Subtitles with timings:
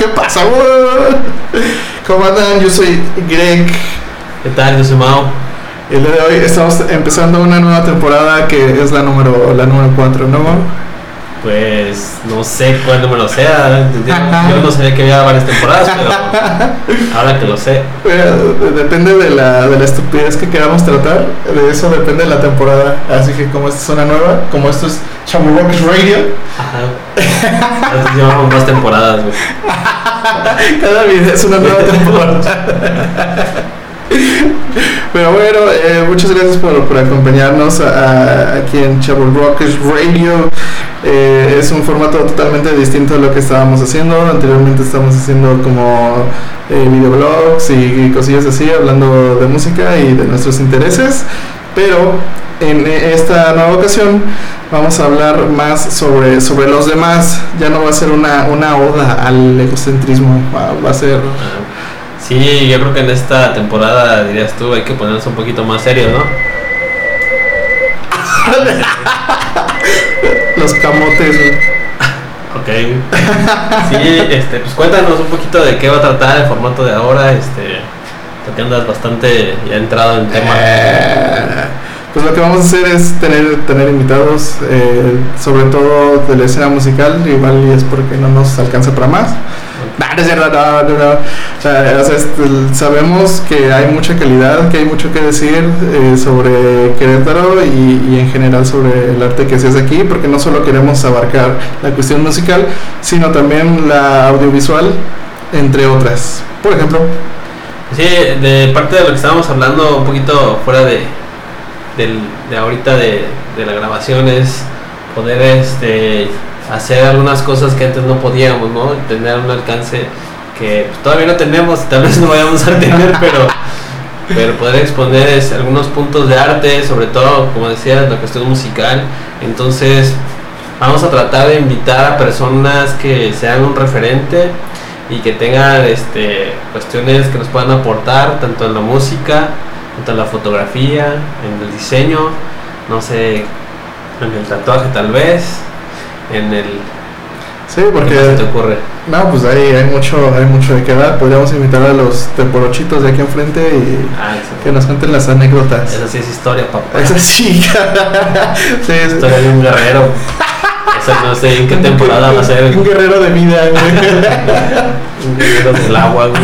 [0.00, 0.40] ¿Qué pasa?
[2.06, 2.58] ¿Cómo andan?
[2.58, 2.98] Yo soy
[3.28, 3.66] Greg.
[4.42, 4.78] ¿Qué tal?
[4.78, 5.24] Yo soy Mao.
[5.90, 9.92] El día de hoy estamos empezando una nueva temporada que es la número la número
[9.94, 10.38] 4, ¿no?
[11.42, 13.90] Pues no sé cuál número sea.
[14.48, 16.10] Yo no sabía que había varias temporadas, pero
[17.18, 17.82] ahora que lo sé.
[18.74, 21.26] Depende de la, de la estupidez que queramos tratar.
[21.54, 22.96] De eso depende de la temporada.
[23.10, 24.98] Así que como esta es una nueva, como esto es
[25.32, 26.16] Rock Radio.
[26.58, 28.16] Ajá.
[28.16, 29.34] llevamos más temporadas, güey.
[30.80, 32.40] Cada video es una nueva temporada.
[35.12, 40.50] Pero bueno, eh, muchas gracias por, por acompañarnos aquí en Chavo Rockers Radio.
[41.02, 44.20] Eh, es un formato totalmente distinto a lo que estábamos haciendo.
[44.20, 46.26] Anteriormente estábamos haciendo como
[46.68, 51.24] eh, videoblogs y, cosillas así, hablando de música y de nuestros intereses.
[51.74, 52.14] Pero
[52.60, 54.22] en esta nueva ocasión
[54.70, 57.40] vamos a hablar más sobre, sobre los demás.
[57.58, 61.20] Ya no va a ser una, una oda al egocentrismo, va, a ser...
[62.18, 65.82] Sí, yo creo que en esta temporada, dirías tú, hay que ponernos un poquito más
[65.82, 66.20] serios, ¿no?
[70.56, 71.36] Los camotes,
[72.56, 72.68] Ok.
[73.88, 77.32] Sí, este, pues cuéntanos un poquito de qué va a tratar el formato de ahora,
[77.32, 77.80] este,
[78.44, 80.50] porque andas bastante ya entrado en tema.
[80.56, 81.64] Eh,
[82.12, 86.44] pues lo que vamos a hacer es tener, tener invitados, eh, sobre todo de la
[86.44, 89.30] escena musical, igual y es porque no nos alcanza para más.
[92.72, 98.30] sabemos que hay mucha calidad, que hay mucho que decir eh, sobre Querétaro y, en
[98.32, 102.22] general sobre el arte que se hace aquí, porque no solo queremos abarcar la cuestión
[102.22, 102.66] musical,
[103.02, 104.92] sino también la audiovisual,
[105.52, 106.42] entre otras.
[106.62, 106.98] Por ejemplo.
[107.94, 111.02] Sí, de parte de lo que estábamos hablando un poquito fuera de,
[112.06, 113.24] de ahorita de,
[113.56, 114.62] de la grabación es
[115.14, 116.28] poder este
[116.72, 118.92] hacer algunas cosas que antes no podíamos, ¿no?
[119.08, 120.04] Tener un alcance
[120.58, 123.48] que pues, todavía no tenemos, tal vez no vayamos a tener, pero,
[124.28, 129.02] pero poder exponer algunos puntos de arte, sobre todo, como decía, la cuestión musical.
[129.42, 130.14] Entonces,
[130.78, 134.50] vamos a tratar de invitar a personas que sean un referente
[135.08, 139.48] y que tengan este, cuestiones que nos puedan aportar, tanto en la música,
[140.00, 142.30] tanto en la fotografía, en el diseño,
[142.88, 145.44] no sé, en el tatuaje tal vez,
[146.32, 146.64] en el
[147.68, 148.10] Sí, porque.
[148.10, 148.78] ¿Qué te ocurre?
[149.06, 151.18] No, pues ahí hay mucho, hay mucho de qué dar.
[151.18, 154.34] Podríamos invitar a los teporochitos de aquí enfrente y ah,
[154.64, 155.94] que nos cuenten las anécdotas.
[155.94, 156.98] Esa sí es historia, papá.
[156.98, 157.62] Esa sí.
[158.86, 160.08] sí historia de un guerrero.
[161.00, 162.76] Esa no sé en qué temporada va a ser.
[162.76, 163.82] Un guerrero de vida, güey.
[165.28, 166.42] un guerrero del agua, güey.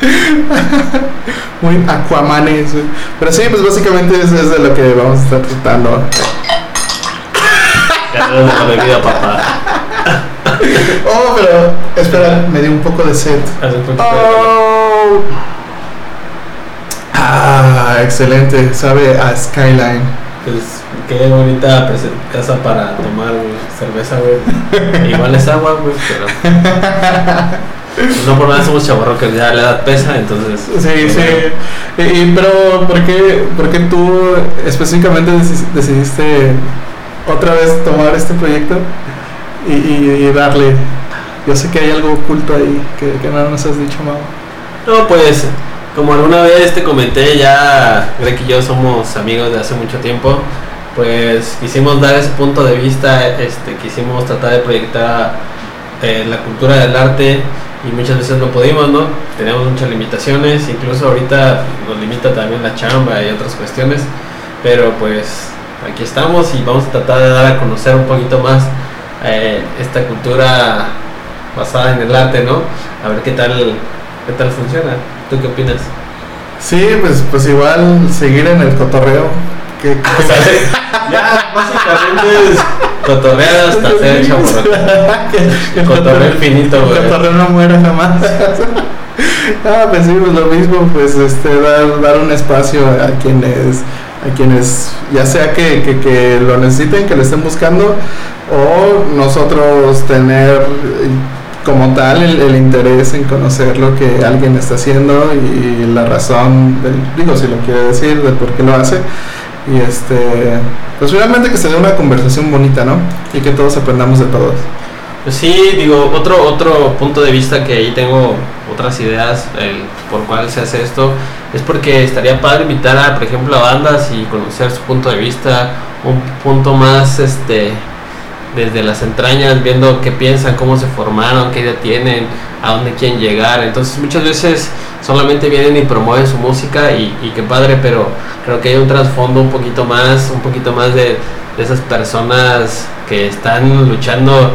[1.62, 2.70] Muy aquamanes.
[3.18, 6.04] Pero sí, pues básicamente eso es de lo que vamos a estar tratando
[8.18, 9.38] la bebida, papá.
[11.06, 13.38] oh, pero espera, me dio un poco de sed.
[13.98, 15.22] Oh.
[17.14, 20.02] Ah, excelente, sabe a Skyline.
[20.44, 21.90] Pues qué bonita
[22.32, 23.32] casa para tomar
[23.78, 25.10] cerveza, güey.
[25.12, 26.26] Igual es agua, güey, pero.
[28.26, 28.84] no por nada somos
[29.18, 30.60] que ya la edad pesa, entonces.
[30.78, 32.02] Sí, sí.
[32.02, 34.36] Y, pero, ¿por qué, ¿por qué tú
[34.66, 35.32] específicamente
[35.74, 36.52] decidiste
[37.26, 38.76] otra vez tomar este proyecto
[39.68, 40.76] y, darle.
[41.46, 44.16] Yo sé que hay algo oculto ahí que, no nos has dicho, Mau.
[44.86, 45.44] No, pues
[45.94, 50.38] como alguna vez te comenté, ya Greg y yo somos amigos de hace mucho tiempo,
[50.94, 55.34] pues quisimos dar ese punto de vista, este, quisimos tratar de proyectar
[56.02, 57.40] eh, la cultura del arte
[57.86, 59.06] y muchas veces no pudimos, ¿no?
[59.38, 64.02] Teníamos muchas limitaciones, incluso ahorita nos limita también la chamba y otras cuestiones,
[64.62, 65.50] pero pues
[65.88, 68.64] aquí estamos y vamos a tratar de dar a conocer un poquito más
[69.24, 70.88] eh, esta cultura
[71.56, 72.62] basada en el arte, ¿no?
[73.04, 73.74] A ver qué tal,
[74.26, 74.92] qué tal funciona.
[75.30, 75.80] ¿Tú qué opinas?
[76.60, 79.28] Sí, pues, pues igual seguir en el cotorreo.
[79.94, 80.02] Que,
[81.12, 82.58] ya, básicamente es
[83.06, 84.16] cotorreo hasta hacer
[85.76, 88.20] el Cotorreo infinito, El cotorreo no muere jamás.
[89.64, 93.82] ah, pues sí, pues lo mismo, pues este, dar, dar un espacio a quienes
[94.26, 97.94] a quienes ya sea que, que, lo necesiten, que lo estén buscando,
[98.50, 100.66] o nosotros tener
[101.64, 106.94] como tal el, interés en conocer lo que alguien está haciendo y la razón, del,
[107.16, 108.98] digo si lo quiere decir, de por qué lo hace.
[109.72, 110.60] Y este,
[110.98, 112.98] pues finalmente que se dé una conversación bonita, ¿no?
[113.32, 114.54] Y que todos aprendamos de todos.
[115.24, 118.36] Pues sí, digo, otro, otro punto de vista que ahí tengo
[118.72, 121.12] otras ideas el, por cuál se hace esto
[121.52, 125.16] es porque estaría padre invitar a, por ejemplo, a bandas y conocer su punto de
[125.16, 125.72] vista,
[126.04, 127.72] un punto más, este,
[128.54, 132.26] desde las entrañas, viendo qué piensan, cómo se formaron, qué idea tienen,
[132.62, 133.62] a dónde quieren llegar.
[133.62, 134.70] Entonces muchas veces
[135.06, 138.08] solamente vienen y promueven su música y, y qué padre, pero
[138.44, 141.16] creo que hay un trasfondo un poquito más, un poquito más de,
[141.56, 144.52] de esas personas que están luchando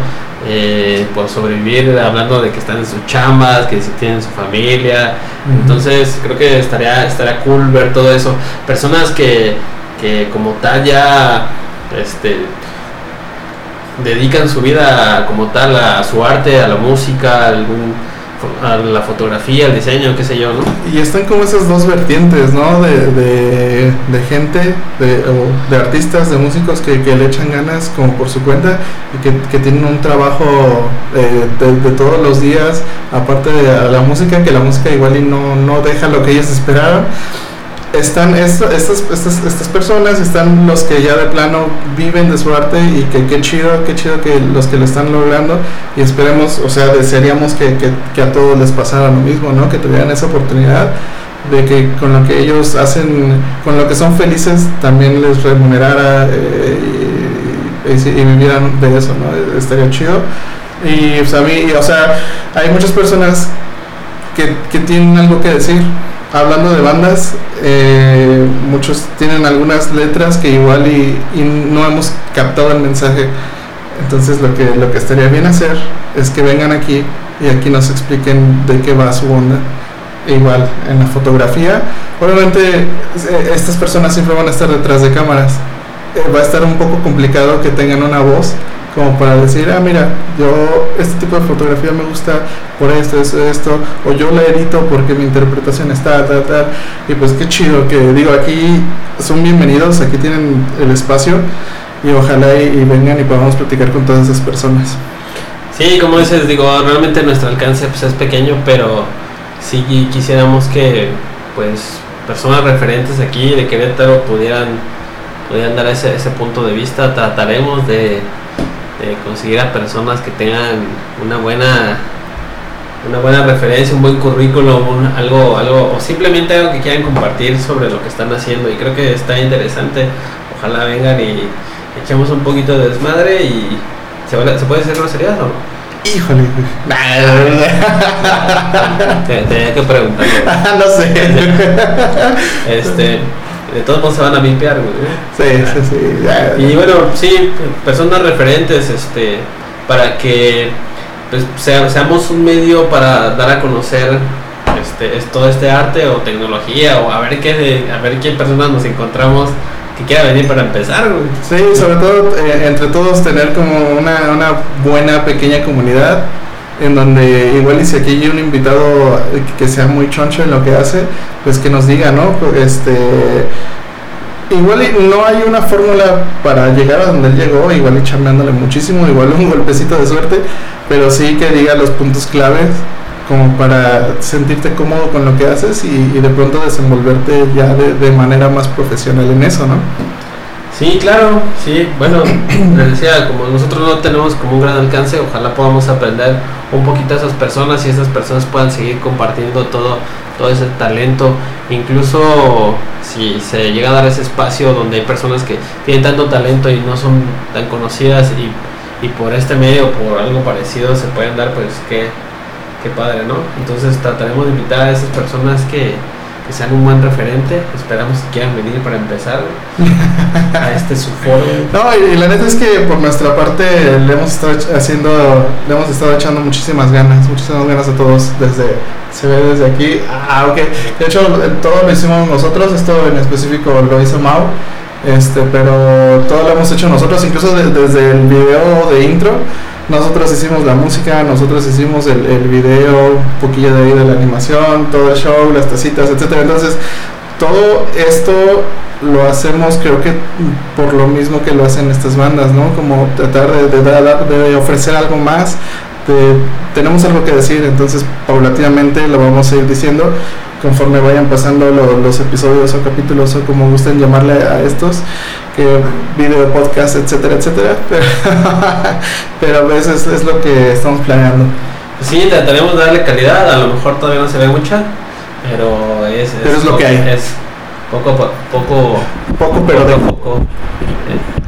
[0.48, 5.14] eh, por sobrevivir, hablando de que están en sus chambas, que tienen su familia.
[5.62, 8.36] Entonces creo que estaría, estaría cool ver todo eso.
[8.68, 9.56] Personas que,
[10.00, 11.48] que como tal ya
[11.98, 12.38] este,
[14.04, 17.94] dedican su vida como tal a su arte, a la música, a, algún,
[18.64, 20.60] a la fotografía, al diseño, qué sé yo, ¿no?
[20.92, 22.82] Y están como esas dos vertientes, ¿no?
[22.82, 25.24] De, de, gente, de,
[25.70, 28.80] de artistas, de músicos que, que, le echan ganas como por su cuenta
[29.14, 34.02] y que, que tienen un trabajo eh, de, de, todos los días, aparte de la
[34.02, 37.06] música, que la música igual y no, no deja lo que ellos esperaban
[37.94, 41.68] están estas, estas, estas personas, están los que ya de plano
[41.98, 45.12] viven de su arte y que qué chido, qué chido que los que lo están
[45.12, 45.60] logrando
[45.98, 49.70] y esperemos, o sea, desearíamos que, que, que a todos les pasara lo mismo, ¿no?
[49.70, 50.92] Que tuvieran esa oportunidad
[51.50, 56.28] de que con lo que ellos hacen, con lo que son felices, también les remunerara
[56.32, 56.78] eh,
[57.88, 59.58] y, vivieran de eso, ¿no?
[59.58, 60.22] Estaría chido.
[60.84, 62.20] Y pues, a mí, o sea,
[62.56, 63.50] hay muchas personas
[64.36, 65.82] que, que tienen algo que decir
[66.34, 72.80] hablando de bandas, eh, muchos tienen algunas letras que igual y, no hemos captado el
[72.80, 73.28] mensaje.
[74.04, 75.78] Entonces lo que, lo que estaría bien hacer
[76.16, 77.04] es que vengan aquí
[77.40, 79.58] y aquí nos expliquen de qué va su onda.
[80.28, 81.82] E igual en la fotografía,
[82.22, 82.86] obviamente
[83.52, 85.54] estas personas siempre van a estar detrás de cámaras.
[86.16, 88.54] Eh, va a estar un poco complicado que tengan una voz
[88.94, 92.42] como para decir, ah, mira, yo este tipo de fotografía me gusta
[92.78, 96.66] por esto, esto, esto, o yo la edito porque mi interpretación está, tal, tal,
[97.08, 98.82] y pues qué chido que digo, aquí
[99.20, 101.36] son bienvenidos, aquí tienen el espacio
[102.04, 104.98] y ojalá y, vengan y podamos platicar con todas esas personas.
[105.78, 109.06] Sí, como dices, digo, realmente nuestro alcance pues, es pequeño, pero
[109.62, 111.10] sí quisiéramos que
[111.56, 111.98] pues
[112.28, 114.68] personas referentes aquí de Querétaro pudieran,
[115.48, 118.20] pudieran dar ese, ese punto de vista, trataremos de
[119.02, 120.86] de conseguir a personas que tengan
[121.24, 121.98] una buena
[123.08, 127.60] una buena referencia, un buen currículum, un, algo, algo, o simplemente algo que quieran compartir
[127.60, 128.70] sobre lo que están haciendo.
[128.70, 130.06] Y creo que está interesante.
[130.58, 131.50] Ojalá vengan y
[132.04, 133.80] echemos un poquito de desmadre y
[134.30, 135.82] ¿se, ¿se puede hacer groserías o no?
[136.04, 136.44] Híjole.
[139.28, 140.28] Tenía que preguntar.
[140.78, 141.12] no sé.
[142.70, 143.20] Este,
[143.74, 144.94] de todos modos se van a limpiar, güey.
[145.38, 146.24] Sí, sí, sí.
[146.24, 147.52] Ya, y bueno, sí,
[147.86, 149.38] personas referentes, este,
[149.88, 150.70] para que
[151.30, 154.20] pues, sea, seamos un medio para dar a conocer
[154.82, 158.70] este, es, todo este arte o tecnología o a ver qué, a ver qué personas
[158.70, 159.50] nos encontramos
[159.98, 161.24] que quiera venir para empezar, güey.
[161.48, 164.54] Sí, sobre todo eh, entre todos tener como una, una
[164.84, 166.26] buena pequeña comunidad
[166.82, 169.20] en donde igual y si aquí hay un invitado
[169.58, 171.04] que sea muy choncho en lo que hace,
[171.44, 172.34] pues que nos diga, ¿no?
[172.56, 172.98] Este,
[174.50, 178.52] igual y no hay una fórmula para llegar a donde él llegó, igual y chambeándole
[178.52, 180.42] muchísimo, igual un golpecito de suerte,
[180.90, 182.70] pero sí que diga los puntos claves
[183.28, 187.94] como para sentirte cómodo con lo que haces y, y de pronto desenvolverte ya de,
[187.94, 189.76] de manera más profesional en eso, ¿no?
[190.78, 192.24] Sí, claro, sí, bueno,
[192.78, 196.36] les decía, como nosotros no tenemos como un gran alcance, ojalá podamos aprender
[196.72, 199.98] un poquito a esas personas y esas personas puedan seguir compartiendo todo,
[200.38, 201.34] todo ese talento,
[201.70, 206.70] incluso si se llega a dar ese espacio donde hay personas que tienen tanto talento
[206.70, 207.22] y no son
[207.54, 211.68] tan conocidas y, y por este medio o por algo parecido se pueden dar, pues
[211.90, 212.08] qué,
[212.82, 213.36] qué padre, ¿no?
[213.60, 215.96] Entonces trataremos de invitar a esas personas que,
[216.52, 217.64] que sean un buen referente.
[217.74, 219.40] Esperamos que quieran venir para empezar
[220.54, 221.46] a este su foro.
[221.72, 223.64] No, y, y, la neta es que por nuestra parte
[224.06, 225.10] le hemos estado haciendo,
[225.68, 228.76] le hemos estado echando muchísimas ganas, muchísimas ganas a todos desde,
[229.12, 230.02] se ve desde aquí.
[230.10, 230.58] Ah, ok.
[231.00, 231.22] De hecho,
[231.62, 234.48] todo lo hicimos nosotros, esto en específico lo hizo Mau.
[235.08, 239.32] Este, pero todo lo hemos hecho nosotros, incluso de, desde el video de intro
[239.92, 244.14] nosotros hicimos la música, nosotros hicimos el, el, video, un poquillo de ahí de la
[244.14, 246.42] animación, todo el show, las tacitas, etcétera.
[246.42, 246.78] Entonces,
[247.38, 248.32] todo esto
[249.02, 250.14] lo hacemos creo que
[250.76, 252.74] por lo mismo que lo hacen estas bandas, ¿no?
[252.76, 255.58] Como tratar de, de, de ofrecer algo más,
[256.08, 256.36] de,
[256.74, 260.12] tenemos algo que decir, entonces paulatinamente lo vamos a ir diciendo
[260.62, 265.02] conforme vayan pasando lo, los episodios o capítulos o como gusten llamarle a estos,
[265.56, 265.82] que
[266.18, 267.76] video, podcast, etcétera, etcétera.
[267.90, 268.06] Pero,
[269.40, 271.46] pero a veces es lo que estamos planeando.
[272.02, 274.84] Sí, trataremos de darle calidad, a lo mejor todavía no se ve mucha,
[275.50, 276.96] pero es, es, pero es lo que hay.
[277.10, 277.32] Es
[277.92, 278.16] poco,
[278.52, 279.00] poco,
[279.38, 280.38] poco pero poco, de poco.
[281.10, 281.42] Eh.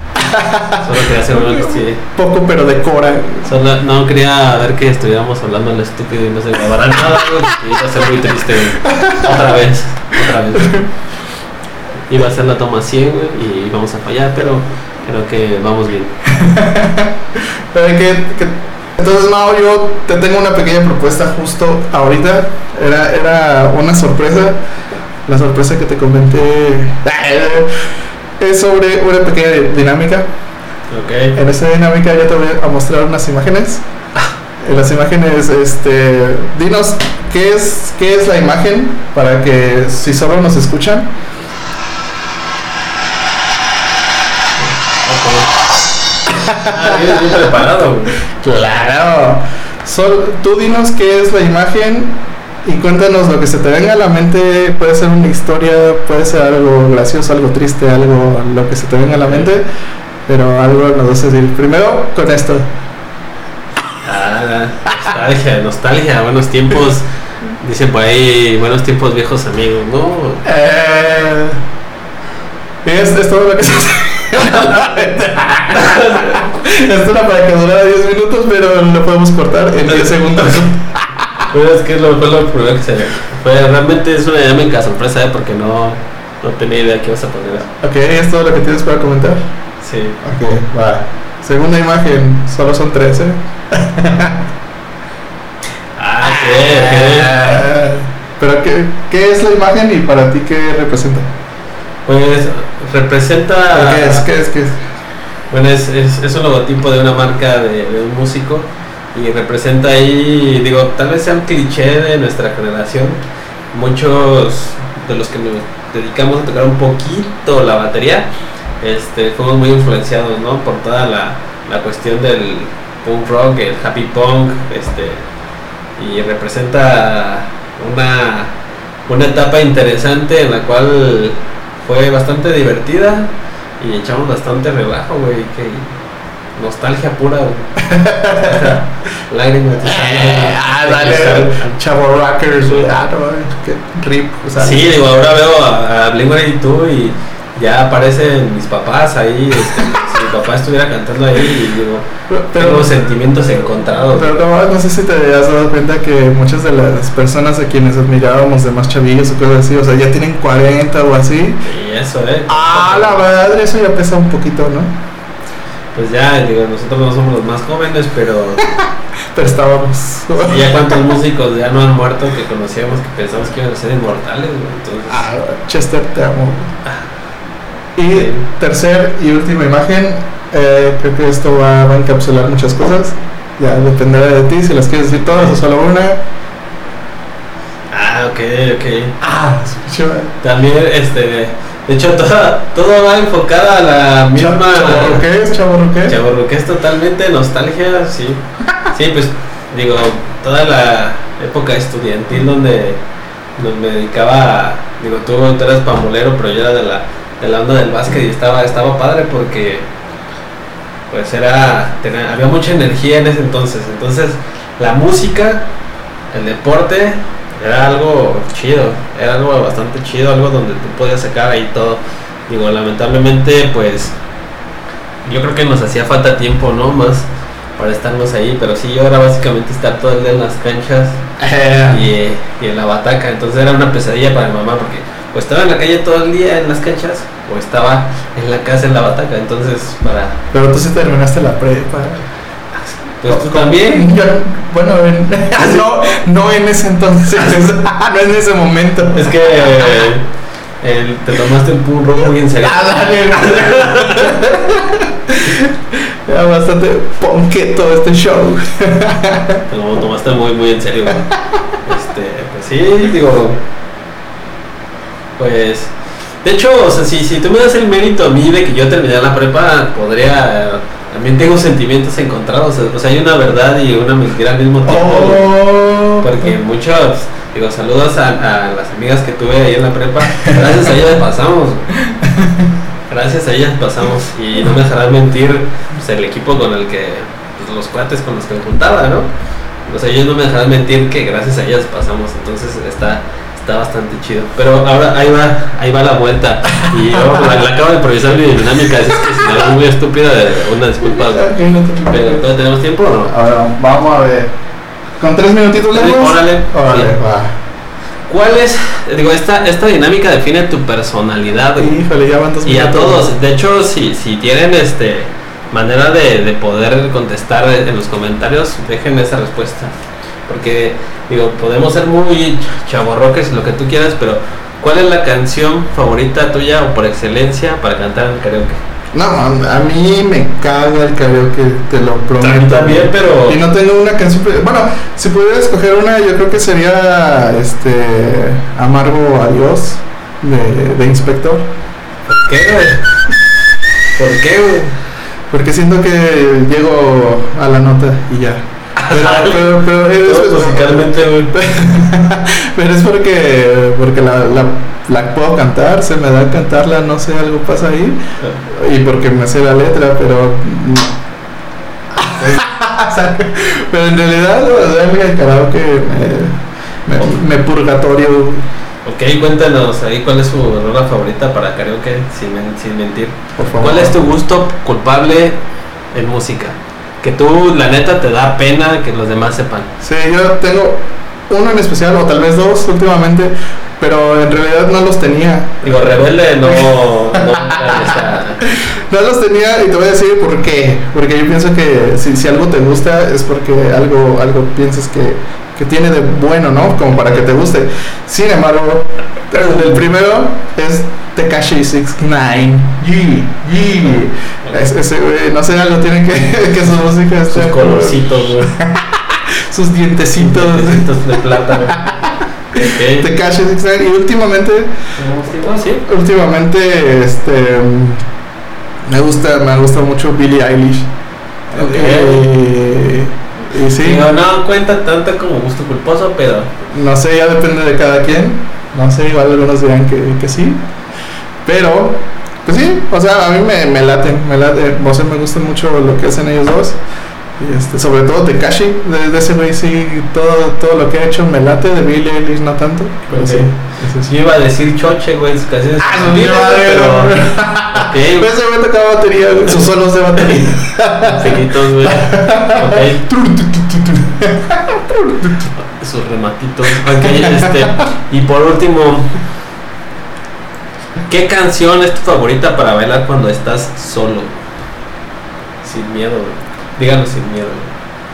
[0.87, 1.95] Solo quería hacer uno que sí.
[2.17, 3.13] Poco, pero decora.
[3.47, 7.47] Solo, no quería ver que estuviéramos hablando al estúpido y no se grabara nada, porque
[7.69, 8.55] iba a ser muy triste.
[9.31, 9.83] Otra vez,
[10.27, 10.53] otra vez.
[12.13, 14.59] Iba a ser la toma 100, güey, y íbamos a fallar, pero
[15.07, 16.03] creo que vamos bien.
[18.99, 22.49] Entonces, Mao, yo te tengo una pequeña propuesta justo ahorita.
[22.85, 24.51] Era, era una sorpresa.
[25.27, 26.39] La sorpresa que te comenté
[28.39, 30.21] es sobre una pequeña dinámica.
[31.09, 33.79] En esa dinámica yo te voy a mostrar unas imágenes.
[34.69, 36.95] En las imágenes, este, dinos
[37.33, 41.03] qué es, qué es la imagen para que si solo nos escuchan,
[47.03, 48.57] Güey.
[48.57, 49.37] Claro.
[49.85, 52.05] Sol, tú dinos qué es la imagen
[52.65, 54.73] y cuéntanos lo que se te venga a la mente.
[54.79, 55.71] Puede ser una historia,
[56.07, 59.63] puede ser algo gracioso, algo triste, algo lo que se te venga a la mente.
[60.27, 61.49] Pero algo nos vas a decir.
[61.55, 62.55] Primero con esto.
[64.09, 64.67] Ah,
[65.03, 67.01] nostalgia, nostalgia, buenos tiempos.
[67.67, 70.33] Dicen por ahí, buenos tiempos, viejos amigos, ¿no?
[70.45, 71.47] Eh,
[72.85, 73.71] es, es todo lo que se
[76.89, 80.45] Esto era para que durara 10 minutos, pero lo podemos cortar en 10 segundos.
[81.53, 82.95] Pero es que lo, fue lo primero que se
[83.43, 85.29] fue, realmente es una dinámica sorpresa, ¿eh?
[85.31, 85.91] porque no,
[86.41, 87.59] no tenía idea que ibas a poner.
[87.83, 89.33] Ok, es todo lo que tienes para comentar.
[89.89, 89.99] Sí.
[89.99, 91.01] Ok, va.
[91.45, 93.23] Segunda imagen, solo son 13.
[96.05, 96.43] Ah, ok,
[97.23, 97.91] Ah,
[98.41, 101.21] Pero ¿qué, ¿qué es la imagen y para ti qué representa?
[102.07, 102.47] Pues
[102.91, 103.55] representa.
[103.95, 104.19] ¿Qué es?
[104.19, 104.49] ¿Qué es?
[104.49, 104.67] ¿Qué es?
[105.51, 108.59] Bueno, es, es, es un logotipo de una marca de, de un músico
[109.15, 113.05] y representa ahí, digo, tal vez sea un cliché de nuestra generación.
[113.79, 114.69] Muchos
[115.07, 115.53] de los que nos
[115.93, 118.25] dedicamos a tocar un poquito la batería,
[118.83, 120.57] este, fuimos muy influenciados, ¿no?
[120.63, 121.35] Por toda la,
[121.69, 122.57] la cuestión del
[123.05, 125.11] punk rock, el happy punk, este,
[126.03, 127.45] y representa
[127.93, 128.45] una,
[129.09, 131.31] una etapa interesante en la cual
[131.87, 133.27] fue bastante divertida
[133.83, 135.69] y echamos bastante relajo, güey, que
[136.63, 137.53] nostalgia pura, güey.
[139.37, 141.15] Lágrimas de sangre, Ah, dale,
[141.79, 142.85] chavo rockers, güey.
[142.89, 143.17] Ah, no,
[143.65, 143.75] qué
[144.09, 144.31] rip.
[144.45, 147.11] O sea, Sí, digo, ahora veo a, a Blink-182 y
[147.61, 149.81] ya aparecen mis papás ahí, este,
[150.33, 151.97] papá estuviera cantando ahí, y digo,
[152.27, 154.17] pero, tengo sentimientos encontrados.
[154.19, 157.65] pero no, no sé si te has dado cuenta que muchas de las personas a
[157.65, 161.55] quienes admirábamos de más chavillos o cosas así, o sea, ya tienen 40 o así.
[161.87, 162.43] Y eso, eh.
[162.49, 164.81] Ah, la madre, eso ya pesa un poquito, ¿no?
[165.95, 168.33] Pues ya, digo, nosotros no somos los más jóvenes, pero
[169.35, 169.97] Pero estábamos.
[170.55, 173.75] y ya cuántos músicos ya no han muerto que conocíamos que pensamos que iban a
[173.75, 174.49] ser inmortales.
[174.49, 175.33] Entonces, Ah,
[175.67, 176.49] Chester, te amo.
[177.97, 180.15] Y tercer y última imagen,
[180.53, 183.13] eh, creo que esto va, va a encapsular muchas cosas.
[183.59, 186.01] Ya dependerá de ti si las quieres decir todas o solo una.
[187.93, 188.39] ah, ok,
[188.75, 188.85] ok.
[189.21, 190.11] Ah, escucha.
[190.43, 191.47] También, este,
[191.87, 194.57] de hecho, toda, todo va enfocada a la misma.
[194.59, 195.51] ¿Chavo qué es?
[195.51, 196.07] ¿Chavo qué?
[196.09, 198.27] Chavo, que es totalmente nostalgia, sí.
[198.97, 199.27] Sí, pues
[199.77, 199.95] digo,
[200.43, 201.11] toda la
[201.43, 202.93] época estudiantil donde,
[203.61, 204.33] donde me dedicaba,
[204.69, 204.73] a-
[205.03, 207.01] digo, tú, tú eras pambolero, pero yo era de la,
[207.43, 209.79] de la onda del básquet y estaba, estaba padre porque
[211.11, 213.81] pues era, tenía- había mucha energía en ese entonces.
[213.93, 214.31] Entonces,
[214.79, 215.63] la música,
[216.35, 217.13] el deporte,
[217.63, 218.85] era algo chido,
[219.21, 221.97] era algo bastante chido, algo donde tú podías sacar ahí todo.
[222.49, 224.09] Digo, lamentablemente, pues
[225.31, 226.91] yo creo que nos hacía falta tiempo, ¿no?
[226.91, 227.23] Más
[227.79, 231.09] para estarnos ahí, pero sí, yo era básicamente estar todo el día en las canchas
[231.99, 232.33] y,
[232.63, 234.97] y en la bataca, entonces era una pesadilla para mi mamá porque
[235.35, 237.19] o estaba en la calle todo el día en las canchas
[237.53, 238.05] o estaba
[238.41, 240.27] en la casa en la bataca, entonces para...
[240.51, 241.99] pero tú sí terminaste la prepa.
[243.21, 244.13] Pues tú también.
[244.15, 244.23] Yo-
[244.73, 245.27] bueno, en-
[245.77, 247.39] no, no en ese entonces,
[247.73, 249.07] no en ese momento.
[249.17, 249.39] Es que
[250.83, 252.67] eh, te tomaste el pun rojo muy en serio.
[252.69, 253.05] Ah.
[256.27, 256.87] Ya bastante
[257.21, 258.55] ponqueto este show.
[258.79, 261.03] Te lo tomaste muy, muy en serio.
[261.03, 262.77] Este, pues sí,
[263.11, 263.49] digo.
[265.37, 265.87] Pues.
[266.43, 268.73] De hecho, o sea, si, si tú me das el mérito a mí de que
[268.73, 270.71] yo terminé la prepa, podría.
[271.13, 272.75] También tengo sentimientos encontrados.
[272.93, 275.11] O sea, hay una verdad y una mentira al mismo tiempo.
[275.45, 277.19] Oh, Porque muchos,
[277.53, 280.21] digo, saludos a, a las amigas que tuve ahí en la prepa.
[280.45, 281.69] Gracias a ellas pasamos.
[283.11, 284.23] Gracias a ellas pasamos.
[284.39, 285.49] Y no me dejarán mentir
[285.95, 287.05] pues, el equipo con el que,
[287.59, 289.21] pues, los cuates con los que me juntaba, ¿no?
[289.95, 292.31] O sea, ellos no me dejarán mentir que gracias a ellas pasamos.
[292.39, 293.21] Entonces está,
[293.63, 294.41] Está bastante chido.
[294.57, 296.61] Pero ahora ahí va, ahí va la vuelta.
[296.97, 298.99] Y yo la, la acabo de improvisar mi dinámica.
[298.99, 300.29] Es que si me veo muy estúpida,
[300.75, 301.27] una disculpa.
[302.11, 303.25] Pero ¿todavía tenemos tiempo o no?
[303.33, 304.49] Ahora vamos a ver.
[305.21, 306.29] ¿Con tres minutitos lejos?
[306.29, 306.59] órale.
[306.75, 307.43] Órale, va.
[308.33, 308.77] ¿Cuál es?
[309.15, 311.77] Digo, esta, esta dinámica define tu personalidad.
[311.77, 315.19] Híjole, ya van dos Y a todos, de hecho, si, si tienen este
[315.71, 319.87] manera de, de poder contestar en los comentarios, dejen esa respuesta.
[320.47, 320.93] Porque,
[321.29, 322.57] digo, podemos ser muy
[322.89, 324.37] chavorroques y lo que tú quieras, pero
[324.81, 328.73] ¿cuál es la canción favorita tuya o por excelencia para cantar en karaoke?
[329.13, 332.75] No, a mí me caga el karaoke, te lo prometo.
[333.11, 333.51] pero...
[333.53, 334.43] Y no tengo una canción.
[334.63, 334.79] Bueno,
[335.15, 337.93] si pudiera escoger una, yo creo que sería este
[338.79, 339.95] Amargo Adiós
[340.41, 341.59] de, de Inspector.
[342.27, 342.87] ¿Por qué, güey?
[344.17, 344.81] ¿Por qué, güey?
[345.51, 348.55] Porque siento que llego a la nota y ya.
[349.09, 351.45] Pero, pero, pero es, musicalmente, güey.
[352.75, 354.63] pero es porque, porque la, la,
[355.09, 358.13] la puedo cantar, se me da cantarla, no sé, algo pasa ahí.
[358.91, 360.51] Y porque me sé la letra, pero.
[363.13, 363.37] Sea,
[363.91, 366.01] pero en realidad, el karaoke
[367.07, 368.51] me, me, me purgatorio.
[369.05, 372.49] Ok, cuéntanos ahí cuál es su rola favorita para karaoke, sin,
[372.81, 373.27] sin mentir.
[373.57, 373.83] Por favor.
[373.83, 375.51] ¿Cuál es tu gusto culpable
[376.15, 376.67] en música?
[377.23, 379.81] Que tú, la neta, te da pena que los demás sepan.
[380.01, 380.97] Sí, yo tengo
[381.49, 383.49] uno en especial, o tal vez dos últimamente,
[384.03, 385.61] pero en realidad no los tenía.
[385.85, 386.67] Digo, rebelde no.
[389.11, 390.97] no los tenía y te voy a decir por qué.
[391.13, 395.33] Porque yo pienso que si, si algo te gusta es porque algo, algo piensas que,
[395.79, 396.97] que tiene de bueno, ¿no?
[396.97, 397.87] Como para que te guste.
[398.27, 399.05] Sin embargo,
[399.85, 401.01] el primero es
[401.37, 402.73] Tekashi 69.
[403.07, 404.81] G, G.
[404.81, 406.33] Es- Ese güey, no sé, algo tiene que,
[406.73, 408.65] que su música sus colorcitos, güey.
[409.71, 410.63] sus dientecitos.
[410.75, 411.79] Dientecitos de plata,
[412.73, 413.19] güey.
[413.19, 413.23] Ok.
[413.23, 414.05] Tekashi 69.
[414.05, 415.91] Y últimamente, Ah, ¿Sí?
[416.17, 417.51] últimamente, este.
[419.11, 420.99] Me gusta, me gusta mucho Billie Eilish.
[421.81, 421.91] Ok.
[421.95, 423.23] Eh,
[423.85, 426.57] y sí, Digo, no cuenta tanto como gusto culposo, pero.
[427.03, 428.51] no sé, ya depende de cada quien.
[428.97, 430.71] No sé, igual algunos dirán que, que sí.
[431.65, 432.11] Pero,
[432.65, 434.95] pues sí, o sea, a mí me, me laten, me late.
[435.03, 436.93] O sea, me gusta mucho lo que hacen ellos dos.
[437.77, 441.45] Este, sobre todo Tekashi, de, de ese güey sí, todo, todo lo que ha hecho
[441.45, 443.03] me late, de Billie Eilish no tanto.
[443.29, 443.57] Pero sí,
[444.21, 444.35] sí.
[444.35, 446.01] Yo iba a decir choche, güey, sus canciones.
[446.03, 446.99] Ah, no, bien, no, pero.
[446.99, 447.83] no, no.
[448.13, 450.69] Ok, Pero güey, ese güey tocaba batería, güey, sus solos de batería.
[451.43, 452.05] pequeñitos, güey.
[452.05, 452.11] Ok.
[456.03, 456.85] sus rematitos.
[456.85, 457.85] Este.
[458.31, 459.17] Y por último,
[461.31, 464.41] ¿qué canción es tu favorita para bailar cuando estás solo?
[465.91, 466.62] Sin miedo, güey.
[466.99, 467.67] Díganlo sin miedo.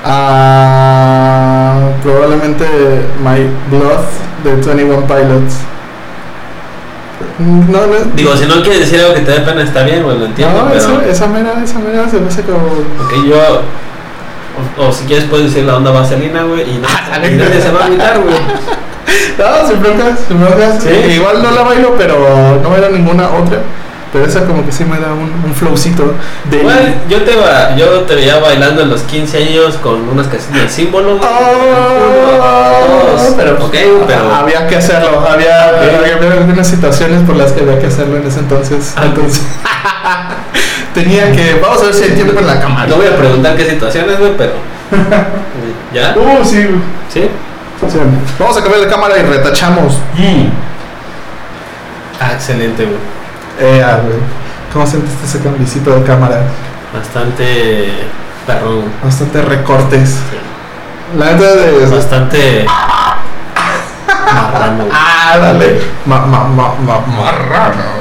[0.03, 2.65] Ah, probablemente
[3.23, 4.05] My Blood
[4.43, 5.55] de 21 Pilots.
[7.39, 7.95] No, no.
[8.15, 10.57] Digo, si no quieres decir algo que te dé pena, está bien, güey, lo entiendo.
[10.57, 10.79] no, pero.
[10.79, 12.57] esa, esa mera, esa mera se me hace como.
[12.57, 13.61] Ok, yo.
[14.77, 16.79] O, o si quieres, puedes decir la onda vaselina, güey, y, y
[17.35, 18.35] nadie se va a agüitar, güey.
[19.39, 20.83] No, sin broncas, sin broncas.
[20.83, 21.13] ¿Sí?
[21.13, 23.59] Igual no la bailo, pero no bailo ninguna otra.
[24.11, 26.15] Pero esa como que sí me da un, un flowcito
[26.49, 26.57] de.
[26.61, 30.63] Igual, yo te, va, yo te veía bailando en los 15 años con unas canciones
[30.63, 31.19] de símbolo.
[31.21, 32.57] Oh,
[33.37, 33.75] pero, ok,
[34.07, 34.33] pero.
[34.33, 38.39] había que hacerlo, había, había algunas situaciones por las que había que hacerlo en ese
[38.39, 38.93] entonces.
[38.97, 39.43] Ah, entonces
[40.95, 42.87] tenía que, vamos a ver si hay tiempo en la cámara.
[42.87, 44.53] No voy a preguntar qué situaciones, pero.
[45.93, 46.15] ¿Ya?
[46.17, 46.67] Uh, sí,
[47.13, 47.29] ¿Sí?
[47.87, 47.99] sí.
[48.39, 49.99] Vamos a cambiar de cámara y retachamos.
[52.19, 53.18] Ah, excelente, güey.
[53.59, 54.17] Eh, ah, güey.
[54.73, 56.43] ¿Cómo sentiste ese cambicito de cámara?
[56.93, 57.89] Bastante.
[58.45, 58.85] perrón.
[59.03, 60.19] Bastante recortes.
[61.17, 61.85] La neta de.
[61.87, 62.65] Bastante.
[64.33, 64.95] marrano, güey.
[65.31, 65.79] Ah, dale.
[66.05, 67.99] Ma, ma, ma, ma, marrano.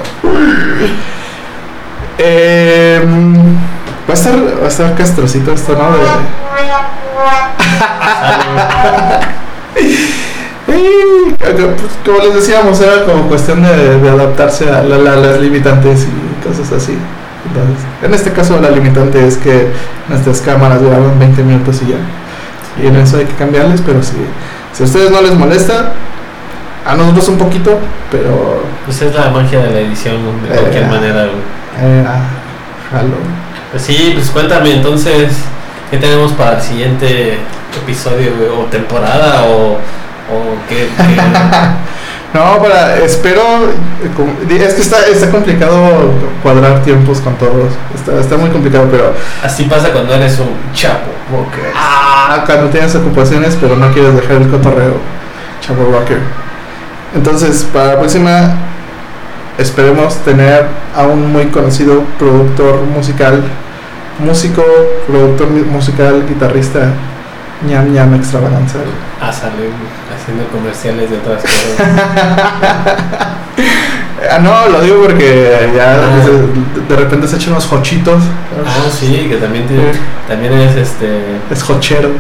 [2.17, 3.03] Eh,
[4.09, 5.91] va a estar, va a estar castrocito esto, ¿no?
[5.99, 6.19] De-
[10.69, 15.41] Y, pues, como les decíamos, era como cuestión de, de adaptarse a la- la- las
[15.41, 16.97] limitantes y cosas así.
[17.47, 19.69] Entonces, en este caso la limitante es que
[20.09, 22.83] nuestras cámaras duraban 20 minutos y ya.
[22.83, 24.17] Y en eso hay que cambiarles, pero si,
[24.73, 25.93] si a ustedes no les molesta,
[26.87, 27.79] a nosotros un poquito,
[28.11, 28.63] pero...
[28.85, 31.25] Pues es la magia de la edición, de cualquier Eh, manera.
[31.81, 32.21] Eh, ah,
[32.93, 33.15] jalo.
[33.71, 35.33] Pues sí, pues cuéntame entonces,
[35.91, 37.39] ¿qué tenemos para el siguiente
[37.83, 38.33] episodio?
[38.59, 39.45] ¿O temporada?
[39.47, 39.77] ¿O,
[40.31, 40.89] o qué?
[40.97, 41.21] qué-
[42.35, 43.41] No, para, espero,
[44.51, 46.11] es que está, está complicado
[46.43, 51.07] cuadrar tiempos con todos, está, está muy complicado, pero Así pasa cuando eres un chapo,
[51.33, 51.73] rocker.
[51.75, 54.97] ah, cuando tienes ocupaciones pero no quieres dejar el cotorreo,
[55.63, 56.19] chavo rocker.
[57.15, 58.57] Entonces, para la próxima
[59.57, 63.43] esperemos tener a un muy conocido productor musical,
[64.19, 64.63] músico,
[65.07, 66.91] productor musical, guitarrista,
[67.67, 68.79] ñam ñam extravaganza.
[69.21, 69.71] Ah, sale
[70.15, 71.77] haciendo comerciales de otras cosas.
[74.31, 76.25] Ah, no, lo digo porque ya Ah.
[76.27, 78.21] de, de repente se echa unos jochitos.
[78.67, 79.93] ah, sí, que también tiene,
[80.27, 81.39] también es este.
[81.51, 82.11] Es jochero.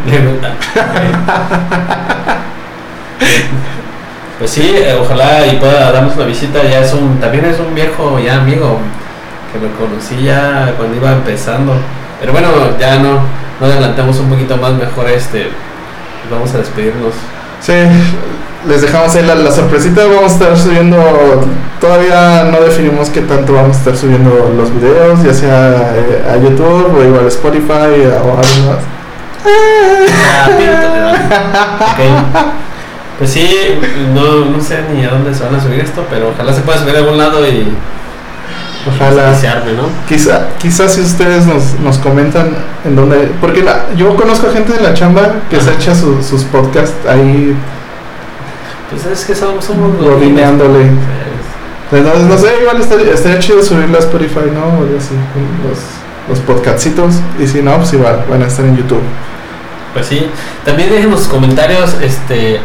[4.38, 6.62] Pues sí, eh, ojalá y pueda darnos una visita.
[6.62, 8.78] Ya es un, también es un viejo ya amigo
[9.52, 11.72] que lo conocí ya cuando iba empezando.
[12.20, 12.48] Pero bueno,
[12.78, 13.18] ya no,
[13.60, 15.48] no adelantamos un poquito más, mejor este,
[16.30, 17.14] vamos a despedirnos.
[17.60, 17.72] Sí,
[18.68, 20.06] les dejamos ahí la, la sorpresita.
[20.06, 20.96] Vamos a estar subiendo,
[21.80, 26.36] todavía no definimos qué tanto vamos a estar subiendo los videos, ya sea eh, a
[26.36, 28.82] YouTube o igual a Spotify o algo más.
[32.00, 32.52] Ah.
[33.18, 33.50] Pues sí,
[34.14, 36.78] no, no sé ni a dónde se van a subir esto, pero ojalá se pueda
[36.78, 37.66] subir a algún lado y,
[38.86, 39.34] Ojalá.
[39.34, 39.82] se arme, ¿no?
[40.08, 42.50] Quizá, quizás si ustedes nos, nos comentan
[42.84, 46.44] en dónde, porque la, yo conozco gente de la chamba que se echa su- sus
[46.44, 47.54] podcasts ahí
[48.90, 50.84] Pues es que somos, somos robineándole.
[50.84, 51.96] Sí.
[51.96, 54.60] Entonces, no sé, igual estaría, estaría chido subirlo a Spotify, ¿no?
[54.78, 55.14] O algo así,
[55.66, 55.78] los,
[56.28, 57.16] los podcastitos.
[57.38, 59.02] Y si no, pues igual van a estar en YouTube.
[59.94, 60.26] Pues sí,
[60.64, 62.60] también dejen los comentarios, este,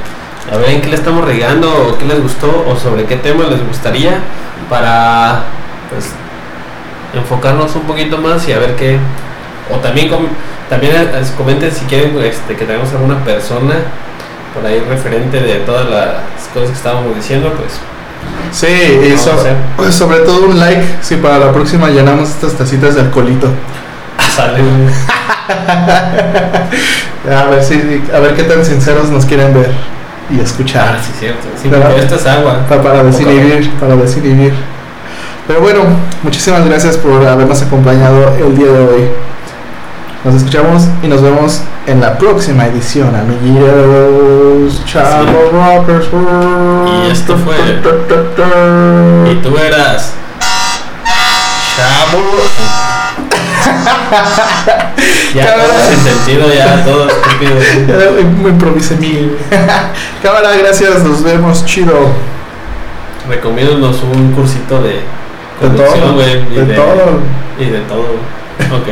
[0.54, 3.45] a ver en qué le estamos regando, o qué les gustó, o sobre qué tema
[3.45, 4.19] les gustaría,
[4.69, 5.43] para
[5.93, 6.10] pues
[7.15, 8.97] enfocarnos un poquito más y a ver qué,
[9.71, 10.27] o también com-
[10.69, 13.75] también eh, comenten si quieren este, que tengamos alguna persona
[14.53, 16.15] por ahí referente de todas las
[16.53, 17.73] cosas que estábamos diciendo, pues
[18.51, 18.67] Sí,
[19.13, 19.32] y so-
[19.75, 23.47] pues, sobre todo un like si para la próxima llenamos estas tacitas de alcoholito.
[24.36, 24.60] sale
[27.29, 29.71] A ver si, a ver qué tan sinceros nos quieren ver
[30.29, 30.99] y Ah, escuchar.
[31.03, 31.47] sí, cierto.
[31.62, 32.65] Sí, esta es agua.
[32.67, 34.53] Pa- para desinhibir, para desinhibir.
[35.47, 35.82] Pero bueno,
[36.23, 39.10] muchísimas gracias por habernos acompañado el día de hoy.
[40.23, 44.86] Nos escuchamos y nos vemos en la próxima edición, amiguitos.
[44.86, 46.06] Chavo Rockers.
[47.08, 47.56] Y esto fue-
[49.32, 50.13] Y tú eras
[51.75, 52.19] chavo.
[55.36, 57.56] ya todo sin sentido, ya todo estúpido.
[57.88, 59.38] Ya me improvisé mil.
[60.21, 62.12] Cámara, gracias, nos vemos, chido.
[63.27, 65.01] Recomiéndanos un cursito de
[65.62, 67.20] De todo, y de todo.
[67.60, 68.16] Y de todo.
[68.76, 68.88] Ok.